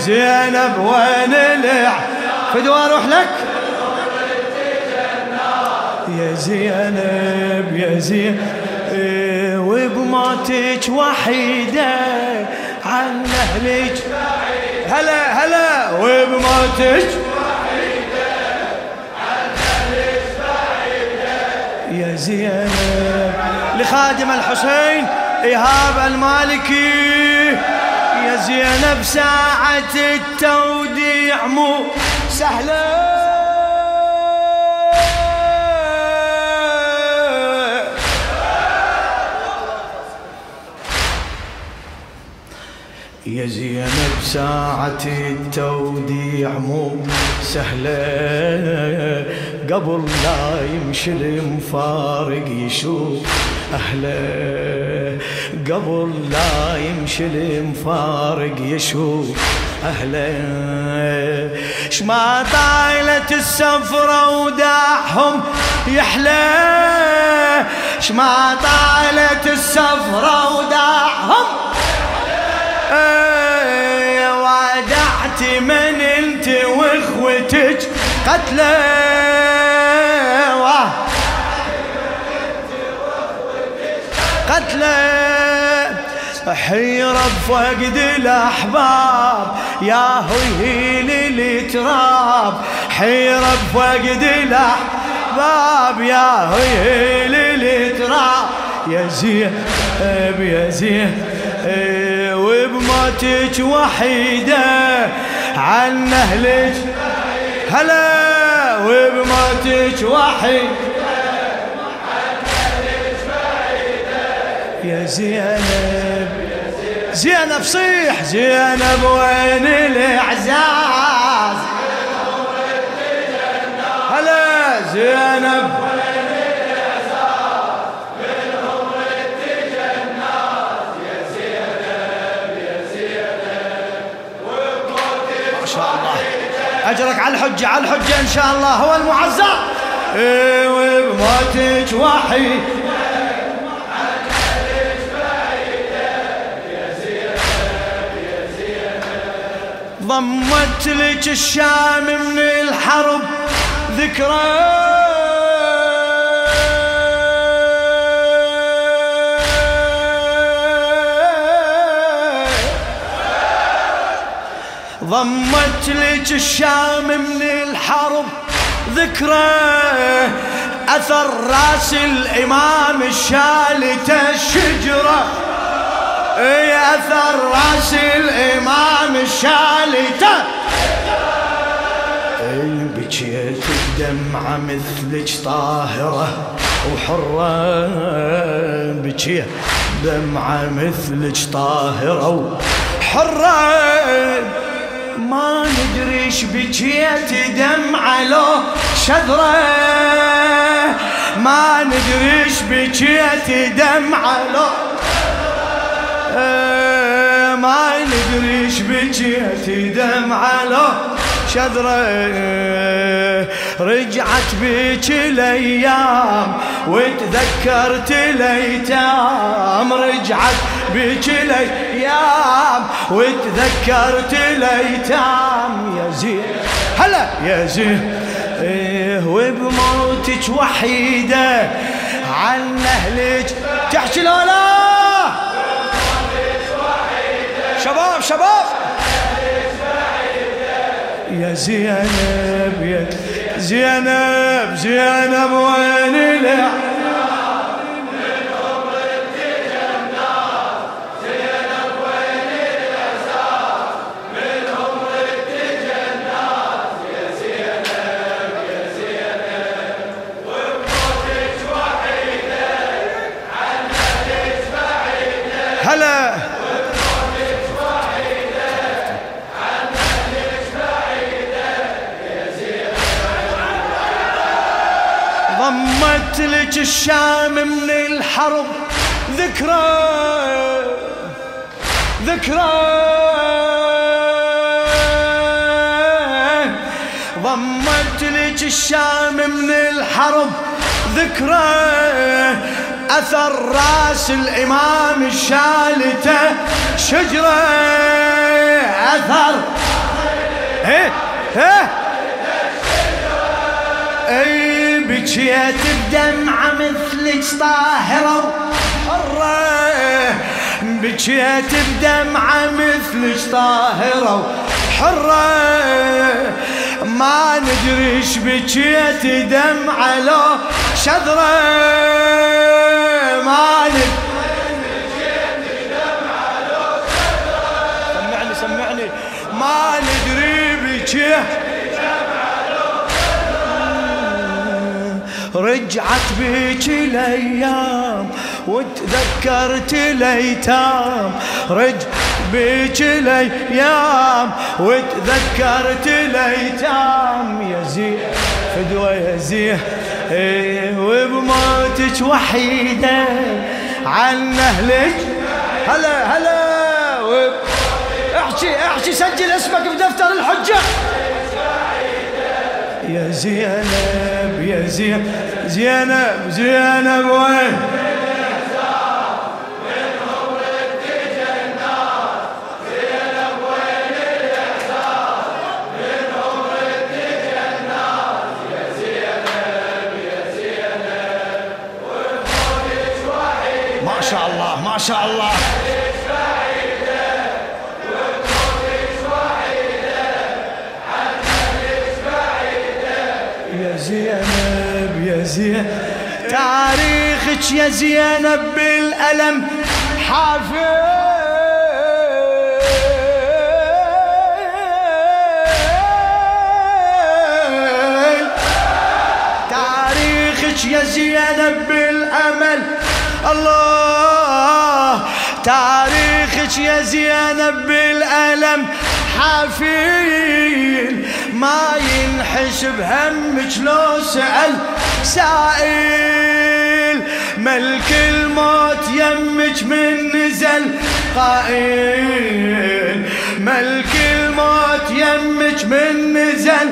زينب 0.00 0.78
وين 0.78 1.34
الع 1.34 1.92
فدوى 2.54 2.84
أروح 2.86 3.04
لك؟ 3.06 3.28
يا 6.18 6.34
زينب 6.34 7.76
يا 7.76 7.98
زينب 7.98 8.52
إيه، 8.92 9.58
وبموتك 9.58 10.88
وحيدة 10.88 11.94
عن 12.84 13.24
أهلك. 13.26 13.94
هلا 14.88 15.44
هلا. 15.44 15.90
وبموتك 15.92 17.08
يا 21.92 22.16
زينب. 22.16 22.70
لخادم 23.78 24.30
الحسين 24.30 25.06
إيهاب 25.44 26.12
المالكي. 26.12 27.19
يا 28.30 28.36
زينب 28.36 29.02
ساعة 29.02 29.94
التوديع 29.94 31.46
مو 31.46 31.74
سهلة. 32.28 33.10
يا 43.26 43.46
زينب 43.46 44.14
ساعة 44.22 45.04
التوديع 45.06 46.48
مو 46.48 46.96
سهلة. 47.42 48.00
قبل 49.72 50.04
لا 50.24 50.60
يمشي 50.74 51.12
المفارق 51.12 52.48
يشوف 52.48 53.18
أهله. 53.74 54.89
قبل 55.68 56.30
لا 56.30 56.76
يمشي 56.76 57.26
المفارق 57.26 58.54
يشوف 58.60 59.26
أهله. 59.84 61.60
شما 61.90 62.44
طايلة 62.52 63.30
السفرة 63.30 64.38
وداعهم 64.38 65.40
يحلى. 65.86 67.66
شما 68.00 68.56
طايلة 68.62 69.52
السفرة 69.52 70.56
وداعهم 70.56 71.46
وادعت 74.42 75.42
من 75.60 76.00
انت 76.00 76.48
واخوتك 76.48 77.88
قتلى. 78.26 79.00
قتلى. 84.48 85.19
حيرة 86.54 87.12
بفقد 87.12 87.96
الأحباب 88.16 89.56
يا 89.82 90.24
هيل 90.60 91.10
التراب. 91.40 92.54
حيرة 92.90 93.52
بفقد 93.74 94.22
الأحباب 94.22 96.00
يا 96.00 96.50
هيل 96.54 97.34
التراب. 97.34 98.48
يا 98.88 99.08
زين 99.08 99.54
يا 100.40 100.70
زين 100.70 101.22
وبموتك 102.34 103.60
وحيدة 103.60 105.08
عن 105.56 106.12
أهلك. 106.12 106.74
هلا 107.70 108.78
وبموتك 108.78 110.02
وحيدة 110.10 110.90
يا 114.84 115.06
زينب. 115.06 116.39
زينب 117.12 117.62
صيح 117.62 118.22
زينب 118.22 119.04
وين 119.04 119.66
الإعزاز؟ 119.66 121.56
هلا 124.10 124.80
زينب. 124.92 125.70
أجرك 136.84 137.18
على 137.18 137.34
الحجة 137.34 137.66
على 137.68 137.84
الحجة 137.84 138.20
إن 138.20 138.26
شاء 138.34 138.44
الله. 138.56 138.68
هو 138.74 138.96
المعزى 138.96 139.52
إيه 140.16 140.68
وبموتك 140.68 141.92
وحيد 142.00 142.60
ضمت 150.20 150.86
لك 150.86 151.28
الشام 151.28 152.04
من 152.04 152.38
الحرب 152.38 153.20
ذكرى. 153.96 154.40
ضمت 165.04 165.88
لك 165.88 166.32
الشام 166.32 167.06
من 167.08 167.42
الحرب 167.42 168.26
ذكرى. 168.94 169.50
أثر 170.88 171.30
رأس 171.50 171.92
الإمام 171.92 173.02
الشالته 173.02 174.30
الشجرة. 174.34 175.49
اي 176.38 176.76
أثر 176.76 177.48
رأس 177.52 177.94
الإمام 177.94 179.16
الشالته 179.16 180.60
بكيت 182.96 183.64
الدمعة 183.70 184.58
مثلك 184.58 185.44
طاهرة 185.44 186.56
وحرة؟ 186.92 187.86
بكيت 188.92 189.44
دمعة 190.04 190.68
مثلك 190.70 191.36
طاهرة 191.52 192.58
وحرة؟ 193.00 193.80
ما 195.18 195.64
ندري 195.64 196.30
بكيت 196.54 197.56
دمعة 197.56 198.24
لو 198.24 198.46
شذرة. 199.06 199.52
ما 201.36 201.84
ندري 201.84 202.50
بكيت 202.70 203.72
دمعة 203.76 204.38
لو 204.54 204.89
ما 207.56 207.90
ندري 208.04 208.64
إيش 208.64 208.80
بكيت 208.80 209.96
دمعة 209.96 210.64
لو 210.64 210.88
شذرة. 211.54 212.00
رجعت 213.80 214.54
بيك 214.60 215.10
الأيام 215.10 216.52
وتذكرت 216.86 218.10
الأيتام. 218.10 219.92
رجعت 219.92 220.54
بيك 220.92 221.28
الأيام 221.28 222.82
وتذكرت 223.10 224.32
الأيتام. 224.32 225.96
يا 225.98 226.10
زين 226.10 226.42
هلا 226.98 227.28
يا 227.44 227.66
زين. 227.66 228.14
إيه 228.62 229.26
وبموتك 229.26 230.48
وحيدة 230.48 231.70
عن 232.42 232.78
أهلك. 232.86 233.46
تحكي 233.92 234.20
لولا 234.20 234.99
شباب 237.84 238.20
شباب. 238.20 238.66
يا 241.30 241.54
زينب 241.54 242.82
يا 242.82 243.06
زينب 243.58 244.74
زينب 244.76 245.52
وين 245.52 246.14
العين 246.14 246.79
الشام 276.90 277.54
من 277.54 277.90
الحرب. 277.90 278.66
ذكرى 279.36 279.86
ذكرى. 282.26 282.70
ضمت 287.42 288.22
لك 288.22 288.62
الشام 288.62 289.34
من 289.34 289.70
الحرب. 289.70 290.50
ذكرى 291.16 291.74
أثر 293.10 293.52
رأس 293.74 294.30
الإمام 294.30 295.22
الشالتة. 295.22 296.40
شجرة 296.96 297.60
أثر. 299.14 299.54
هي 300.84 301.10
هي 301.56 301.88
اي 304.28 305.00
بكيت 305.00 305.74
بدمعة 306.10 306.72
مثلك 306.74 307.44
طاهرة 307.60 308.54
بكيت 310.82 311.64
بدمعة 311.74 312.70
مثلك 312.70 313.52
طاهرة 313.52 314.54
حرة 314.98 316.50
ما 317.04 317.58
ندري 317.58 318.22
بكيت 318.44 319.26
دمعة 319.26 320.20
لو 320.20 320.58
شذرة. 321.04 321.50
ما 323.44 323.88
ندري. 323.88 324.30
سمعني 328.14 328.54
سمعني. 328.54 329.10
ما 329.52 329.98
ندري 330.00 330.76
بكيت 330.76 331.59
رجعت 335.54 336.26
بيك 336.38 336.88
الأيام 336.88 338.30
وتذكرت 338.66 339.92
الأيتام. 339.92 341.32
رج 341.70 341.94
بيك 342.52 343.02
الأيام 343.02 344.50
وتذكرت 344.80 346.06
الأيتام. 346.06 347.72
يا 347.72 347.82
زين 347.88 348.18
فدوى 348.74 349.10
يا 349.10 349.36
زين 349.36 349.78
إيه 350.30 350.98
وبموتك 350.98 352.22
وحيدة 352.22 353.24
عن 354.06 354.58
اهلك 354.58 355.16
هلا 355.86 356.36
هلا. 356.36 356.60
احكي 358.38 358.76
احكي 358.76 359.12
سجل 359.12 359.50
اسمك 359.56 359.82
بدفتر 359.82 360.32
الحجة. 360.32 360.80
يا 363.08 363.30
زينب. 363.30 364.39
زينب 364.86 365.26
زينب 365.66 366.50
زينب 366.50 367.24
وين 367.30 367.76
ما 384.04 384.20
شاء 384.20 384.46
الله 384.46 384.80
ما 384.82 384.98
شاء 384.98 385.24
الله. 385.26 385.79
تاريخك 396.70 397.72
يا 397.72 397.88
زينب 397.88 398.74
بالألم. 398.74 399.68
حافل. 400.28 401.00
تاريخك 409.70 410.84
يا 410.84 411.04
زينب 411.04 411.88
بالأمل. 411.88 412.82
الله. 413.50 415.28
تاريخك 415.64 416.78
يا 416.78 417.02
زينب 417.02 417.86
بالألم. 417.86 418.86
حافيل 419.38 421.26
ما 421.60 421.96
ينحسب 421.96 423.00
همك 423.00 423.78
لو 423.80 424.22
سأل 424.22 424.74
سائل 425.22 427.22
ملك 427.58 428.12
الموت 428.28 429.08
يمك 429.08 429.82
من 429.82 430.36
نزل. 430.36 430.98
قائل 431.36 433.24
ملك 433.60 434.14
الموت 434.32 435.10
يمك 435.10 435.84
من 435.84 436.36
نزل. 436.36 436.90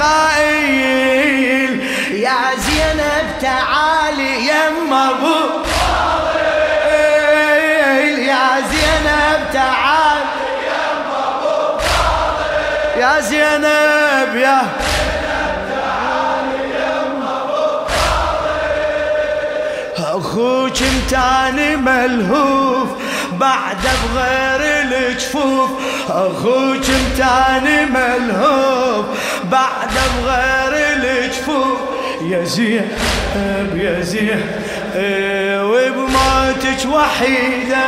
قائل 0.00 1.80
يا 2.10 2.40
زينب 2.58 3.38
تعالي 3.40 4.48
يم 4.48 4.94
أبو. 4.94 5.60
يا 8.30 8.60
زينب 8.70 9.40
تعال 9.52 10.19
يا 13.00 13.20
زينب 13.20 14.36
يا 14.36 14.62
أخوك 19.98 20.78
متاني 20.82 21.76
ملهوف 21.76 22.88
بعد 23.32 23.76
بغير 24.14 24.82
الجفوف. 24.82 25.70
أخوك 26.08 26.86
متاني 26.90 27.86
ملهوف 27.86 29.06
بعد 29.44 29.94
بغير 30.22 30.96
الجفوف. 30.96 31.78
يا 32.22 32.44
زينب 32.44 33.76
يا 33.76 34.00
زينب 34.00 34.44
وبموتك 35.64 36.86
وحيدة 36.92 37.84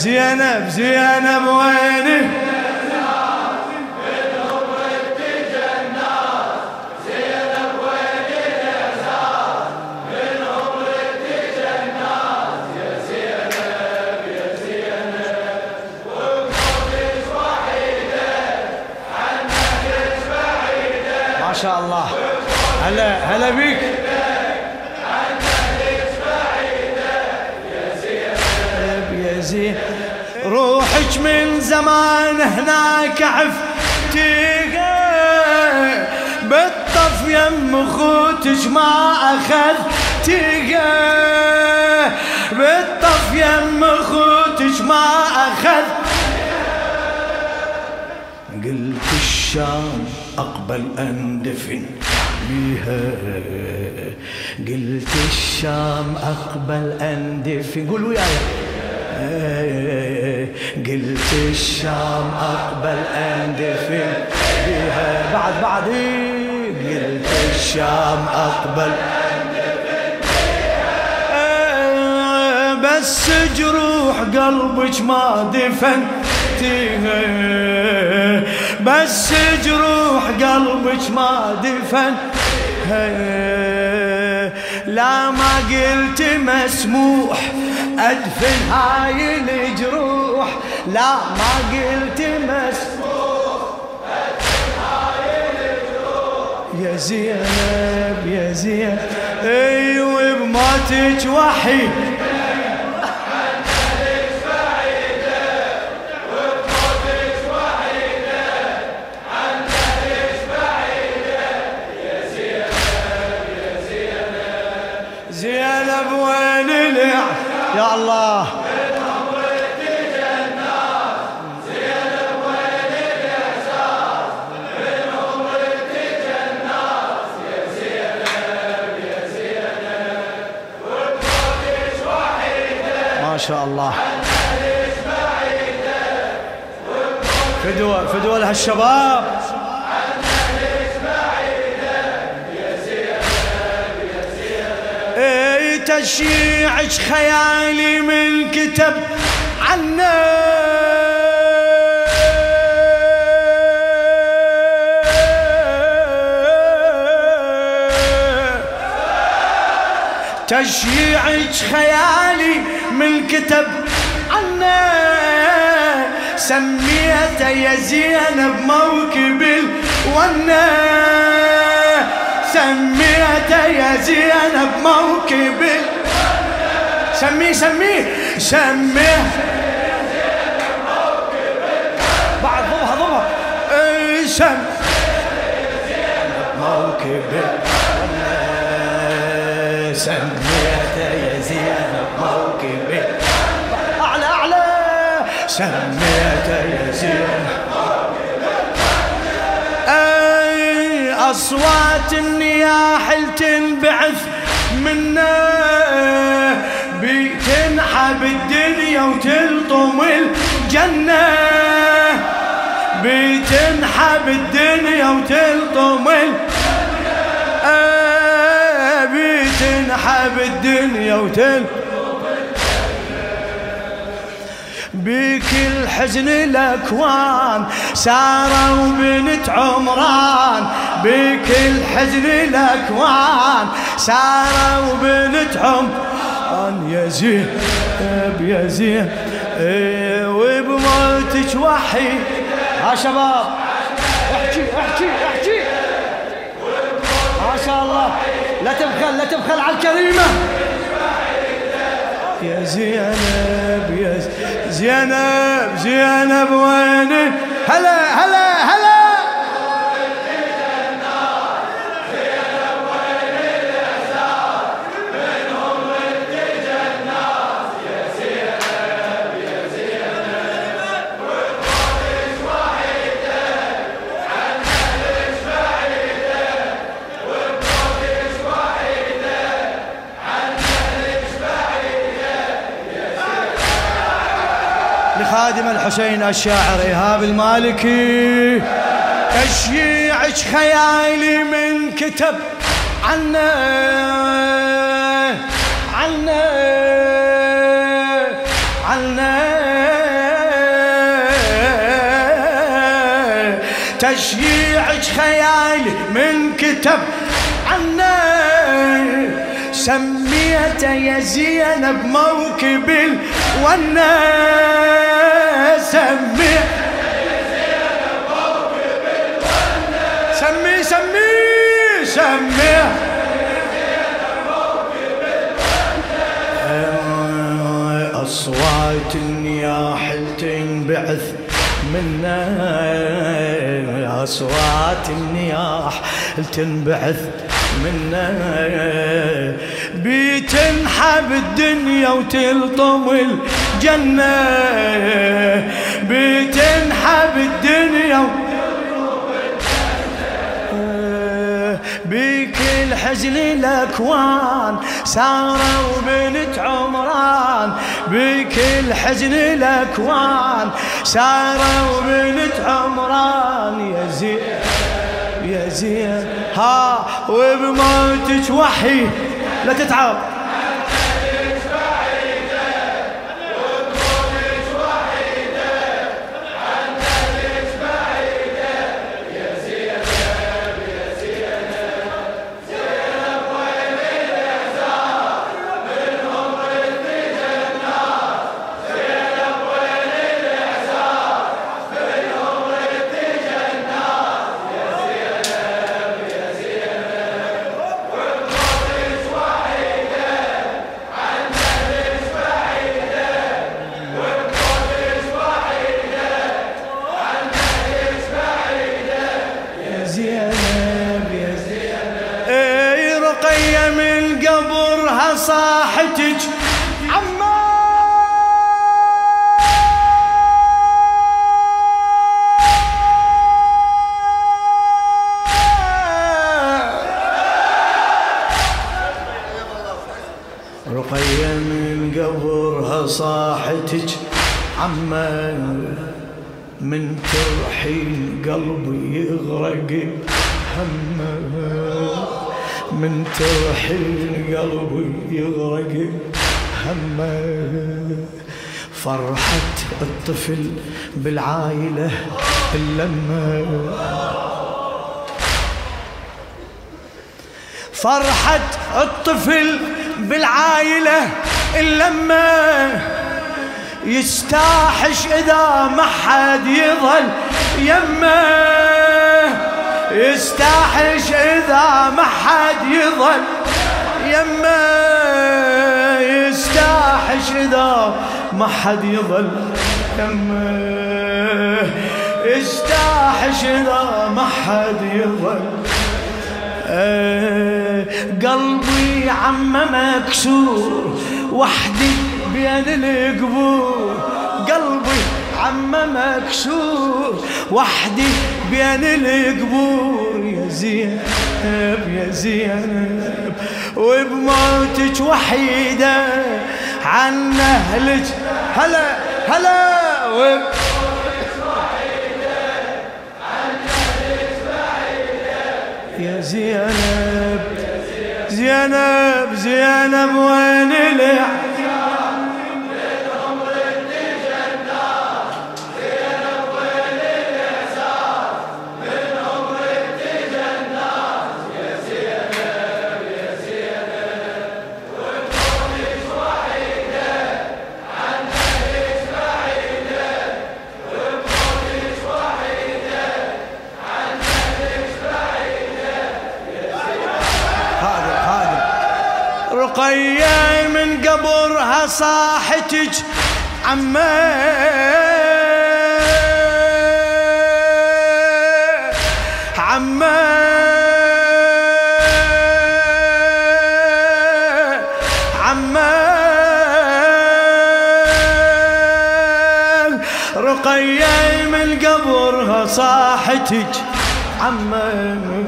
زينب 0.00 0.68
زينب 0.68 1.46
وينك 1.46 2.30
ما 21.50 21.52
شاء 21.62 21.78
الله. 21.78 22.10
هلا 22.84 23.36
هلا 23.36 23.50
بيك. 23.50 23.99
زمان 31.70 32.40
هناك 32.40 33.22
عفتيها 33.22 34.90
بالطف 36.42 37.28
يم 37.28 37.86
خوتك 37.86 38.66
ما 38.70 39.12
اخذتيها 39.34 40.90
بالطف 42.52 43.34
يم 43.34 43.84
خوتك 44.10 44.80
ما 44.80 45.06
اخذ 45.46 45.86
قلت 48.64 49.08
الشام 49.20 50.04
أقبل 50.38 50.84
اندفن 50.98 51.82
بيها. 52.50 53.00
قلت 54.58 55.12
الشام 55.28 56.08
أقبل 56.16 56.86
اندفن 57.02 57.90
قول 57.90 58.04
وياي. 58.04 58.36
قلت 60.86 61.32
الشام 61.50 62.30
أقبل 62.52 62.98
أندفن 63.16 64.12
بيها 64.66 65.10
بعد 65.32 65.54
بعد 65.62 65.84
قلت 66.84 67.28
الشام 67.54 68.22
أقبل 68.34 68.92
بس 72.82 73.30
جروح 73.56 74.16
قلبك 74.20 75.00
ما 75.00 75.50
دفنتيها 75.54 77.20
بس 78.80 79.32
جروح 79.64 80.24
قلبك 80.26 81.10
ما 81.14 81.32
دفن. 81.62 82.14
لا 84.90 85.30
ما 85.30 85.56
قلت 85.70 86.22
مسموح 86.22 87.38
أدفن 87.98 88.70
هاي 88.72 89.36
الجروح. 89.36 90.48
لا 90.86 91.14
ما 91.14 91.52
قلت 91.72 92.20
مسموح 92.20 93.62
أدفن 94.10 94.70
هاي 94.82 95.50
الجروح. 95.70 96.58
يا 96.82 96.96
زينب 96.96 98.26
يا 98.26 98.52
زينب 98.52 98.98
أيوه 99.44 100.34
بموتك 100.34 101.26
وحيد 101.26 101.90
يا 117.80 117.94
الله. 117.94 118.46
ما 133.22 133.36
شاء 133.38 133.64
الله. 133.64 133.92
فدوة 137.64 138.06
فدوة 138.06 138.38
لهالشباب. 138.38 139.49
تشيعك 146.02 146.90
خيالي 146.92 148.00
من 148.00 148.50
كتب 148.50 148.94
عنا 149.60 150.40
تشيعك 160.48 161.52
خيالي 161.72 162.60
من 162.92 163.26
كتب 163.26 163.66
عنا 164.30 164.80
سميته 166.36 167.48
يا 167.48 167.74
زينب 167.74 168.60
موكب 168.60 169.42
الونة. 169.42 170.66
سميته 172.52 173.19
يا 173.50 173.96
زينب 173.96 174.70
موكب 174.82 175.60
سميه 177.14 177.52
سميه 177.52 178.04
سميه 178.38 179.22
بعد 182.42 182.64
ضبها 182.64 182.94
ضبها. 182.94 183.26
إيه، 183.72 184.26
سم 184.26 184.58
موكب 186.60 187.32
سميته 189.94 191.10
يا 191.24 191.40
زينب 191.40 192.08
موكبي 192.20 193.02
أعلى 194.00 194.24
أعلى. 194.24 194.64
سميته 195.46 195.99
أصوات 201.30 202.12
النياح 202.12 203.14
تنبعث 203.36 204.24
منا 204.84 205.50
بتنحب 207.02 208.22
الدنيا 208.22 209.02
وتلطم 209.02 210.00
الجنة. 210.00 211.28
بتنحب 213.04 214.28
الدنيا 214.28 215.08
وتلطم 215.08 216.08
الجنة. 216.08 216.50
تنحب 219.60 220.38
الدنيا 220.38 221.14
وتل 221.14 221.64
بكل 225.04 225.88
حزن 225.88 226.28
الأكوان 226.28 227.64
سارة 227.94 228.82
وبنت 228.82 229.48
عمران. 229.48 230.66
بكل 231.04 231.84
حزن 231.96 232.26
الأكوان 232.26 233.68
سارة 233.96 234.90
وبنت 234.90 235.56
عمران. 235.56 236.90
يا 236.90 237.08
زين 237.08 237.46
يا 238.40 238.66
زين 238.66 239.10
إيه، 239.60 240.28
وبموتك 240.28 241.54
وحي. 241.56 242.08
ها 242.82 242.94
شباب 242.94 243.46
احكي 244.34 244.62
احكي 244.78 245.08
احكي. 245.26 245.60
ما 247.46 247.56
شاء 247.66 247.82
الله 247.82 248.12
لا 248.64 248.72
تبخل 248.72 249.18
لا 249.18 249.24
تبخل 249.24 249.60
على 249.60 249.76
الكريمة. 249.76 250.22
يا 252.42 252.64
زينب 252.64 253.98
يا 253.98 254.20
زينب 254.70 255.76
زينب 255.78 256.50
وين 256.50 257.32
هلا 257.68 258.14
هلا 258.14 258.64
هلا! 258.64 258.89
لخادم 285.60 285.76
الحسين 285.76 286.22
الشاعر 286.22 286.80
إيهاب 286.86 287.22
المالكي. 287.22 288.62
تشييعك 289.30 290.34
خيالي 290.34 291.44
من 291.44 291.90
كتب 291.94 292.34
عنا 293.04 293.50
عنا 295.94 296.42
عنا 298.88 299.40
تشييعك 303.98 305.02
خيالي 305.16 305.90
من 306.14 306.52
كتب 306.58 306.98
عنا 307.70 308.16
سميته 309.72 310.92
يا 310.92 311.20
زينب 311.20 312.04
موكب 312.04 312.90
الونة. 312.90 314.99
سمي. 315.80 316.56
سمي 320.40 320.82
سمي 320.82 322.04
سمي. 322.04 323.10
أصوات 328.22 329.14
النياح 329.14 330.14
تنبعث 330.38 331.32
منا 331.94 332.40
أصوات 334.22 335.08
النياح 335.08 336.00
تنبعث 336.52 337.20
منا 337.84 338.28
بتنحب 339.94 341.32
الدنيا 341.32 342.08
وتلطم 342.08 343.06
الجنة 343.80 344.34
بتنحب 346.02 347.36
الدنيا 347.36 348.28
بكل 352.04 352.94
حزن 352.94 353.36
الأكوان 353.36 354.76
سارة 355.04 355.96
وبنت 355.96 356.58
عمران. 356.58 357.72
بكل 358.08 358.94
حزن 358.94 359.32
الأكوان 359.32 360.70
سارة 361.04 361.98
وبنت 361.98 362.60
عمران. 362.66 363.94
يا 363.94 364.10
زين 364.10 364.38
يا 365.44 365.68
زين 365.68 366.24
ها 366.56 367.06
وبموتك 367.28 368.50
وحي. 368.50 369.06
لا 369.66 369.72
تتعب. 369.72 370.16
الطفل 450.30 450.70
بالعائلة 451.16 452.10
اللمة. 452.74 453.66
فرحة 457.92 458.60
الطفل 459.02 459.78
بالعائلة 460.18 461.28
اللمة. 461.76 463.02
يستاحش 464.04 465.26
إذا 465.26 465.90
ما 465.96 466.02
حد 466.02 466.66
يظل 466.66 467.28
يمه. 467.78 468.70
يستاحش 470.10 471.32
إذا 471.32 472.12
ما 472.16 472.22
حد 472.22 472.92
يظل 472.92 473.42
يمه. 474.26 475.00
يستاحش 476.20 477.50
إذا 477.56 478.14
ما 478.52 478.66
حد 478.66 479.04
يظل 479.04 479.50
يمه 480.20 481.90
يستاحش 482.44 483.64
إذا 483.64 484.32
ما 484.36 484.44
حد 484.44 485.02
يظل 485.14 485.60
أه 486.86 488.04
قلبي 488.42 489.30
عم 489.30 489.72
مكسور. 489.72 491.20
وحدي 491.52 492.12
بين 492.54 493.04
القبور. 493.04 494.14
قلبي 494.68 495.20
عم 495.60 495.94
مكسور. 496.14 497.44
وحدي 497.70 498.32
بين 498.70 499.04
القبور. 499.04 500.44
يا 500.44 500.68
زينب 500.68 502.08
يا 502.08 502.30
زينب 502.30 503.52
وبموتك 503.96 505.20
وحيدة 505.20 506.16
عن 507.04 507.52
أهلك. 507.60 508.26
هلا 508.76 509.16
هلا. 509.48 510.09
بعيدة 510.30 510.70
يا 516.18 516.40
زينب 516.40 517.60
زينب 518.48 519.54
زينب 519.54 520.34
وين 520.36 520.92
العين 520.92 521.69
رقية 550.00 550.88
من 550.88 551.28
قبرها 551.28 552.06
صاحتك 552.06 553.12
عمه. 553.84 554.20
عمه. 559.78 560.26
عمه. 565.64 566.10
رقية 570.56 571.66
من 571.72 571.98
قبرها 572.06 572.86
صاحتك 572.86 573.92
عمه. 574.60 575.59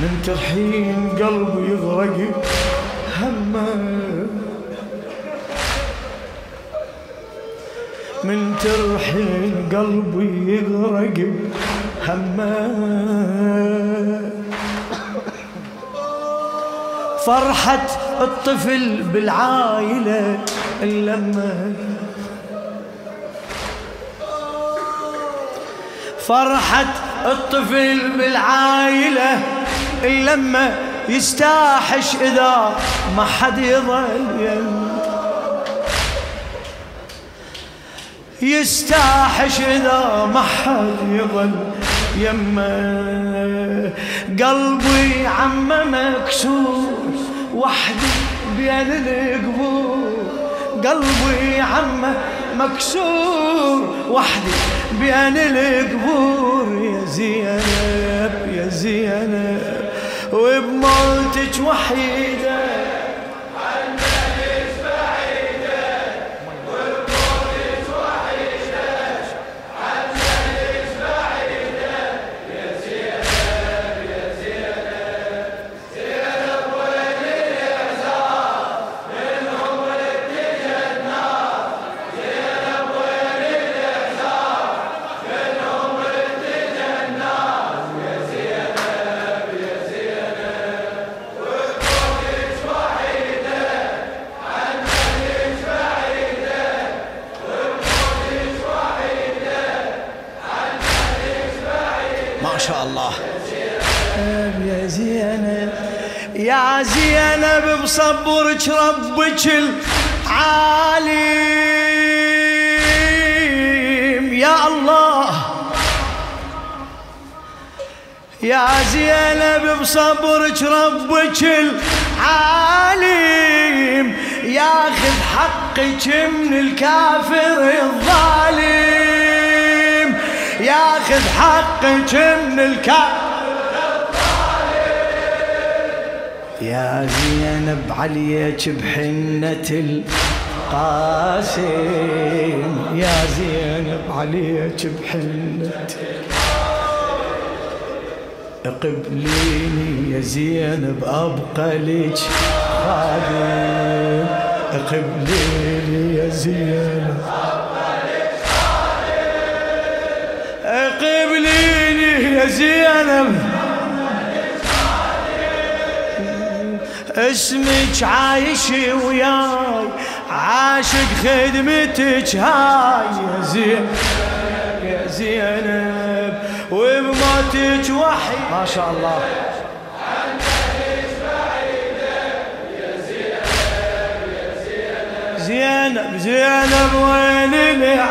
من 0.00 0.22
ترحين 0.26 1.08
قلبي 1.18 1.72
يغرق 1.72 2.44
همه. 3.20 4.26
من 8.24 8.54
ترحين 8.62 9.68
قلبي 9.72 10.32
يغرق 10.54 11.18
همه. 12.08 13.38
فرحة 17.26 17.86
الطفل 18.20 19.02
بالعائلة 19.02 20.38
اللمة 20.82 21.72
فرحة 26.18 26.94
الطفل 27.26 27.98
بالعائلة 28.18 29.57
لما 30.04 30.78
يستاحش 31.08 32.14
إذا 32.14 32.76
ما 33.16 33.24
حد 33.24 33.58
يظل 33.58 34.48
يستاحش 38.42 39.60
إذا 39.60 40.30
ما 40.34 40.42
حد 40.42 40.96
يظل 41.12 41.50
يمه 42.18 43.92
قلبي 44.40 45.26
عم 45.26 45.68
مكسور 45.68 46.92
وحدي 47.54 48.16
بين 48.56 48.92
القبور. 48.92 49.98
قلبي 50.84 51.60
عم 51.60 52.14
مكسور 52.58 53.94
وحدي 54.10 54.52
بين 55.00 55.36
القبور. 55.36 56.84
يا 56.84 57.04
زينب 57.04 58.54
يا 58.54 58.68
زينب. 58.68 59.87
وبموتك 60.32 61.60
وحيدة. 61.66 62.77
يا 104.68 104.86
زينب 104.86 105.72
يا 106.34 106.82
زينب 106.82 107.82
بصبرك 107.82 108.68
ربك 108.68 109.46
العالم. 109.46 110.72
يا 114.32 114.66
الله 114.66 115.30
يا 118.42 118.68
زينب 118.92 119.80
بصبرك 119.80 120.62
ربك 120.62 121.42
العالم. 122.22 122.96
ياخذ 124.44 125.16
حقك 125.36 126.06
من 126.06 126.52
الكافر 126.58 127.72
الظالم. 127.82 129.28
ياخذ 130.60 131.22
حقك 131.40 132.14
من 132.14 132.60
الكافر 132.60 133.27
يا 136.62 137.06
زينب 137.06 137.92
عليك 137.98 138.68
بحنة 138.68 139.70
القاسم. 140.70 141.62
يا 142.94 143.24
زينب 143.38 144.00
عليك 144.10 144.86
بحنة 144.86 145.86
اقبليني 148.66 150.12
يا 150.12 150.20
زينب 150.20 151.04
أبقى 151.04 151.78
لك 151.78 152.18
خادم. 152.84 154.26
اقبليني 154.72 156.16
يا 156.18 156.28
زينب 156.28 157.20
ابقى 157.26 157.98
لك 158.04 158.34
خادم 158.44 159.78
اقبليني 160.64 162.12
يا 162.36 162.46
زينب. 162.46 163.57
اسمك 167.18 168.02
عايش 168.02 168.70
وياي 169.04 169.88
عاشق 170.30 171.08
خدمتك 171.22 172.36
هاي. 172.36 173.06
يا 173.06 173.42
زين 173.42 173.86
يا 174.84 175.06
زينب 175.06 176.34
وبموتك 176.70 177.90
وحي. 177.90 178.36
ما 178.50 178.64
شاء 178.74 178.90
الله. 178.90 179.20
زينب 185.38 186.16
زينب 186.16 186.94
وين 186.94 187.54
اللي 187.54 188.04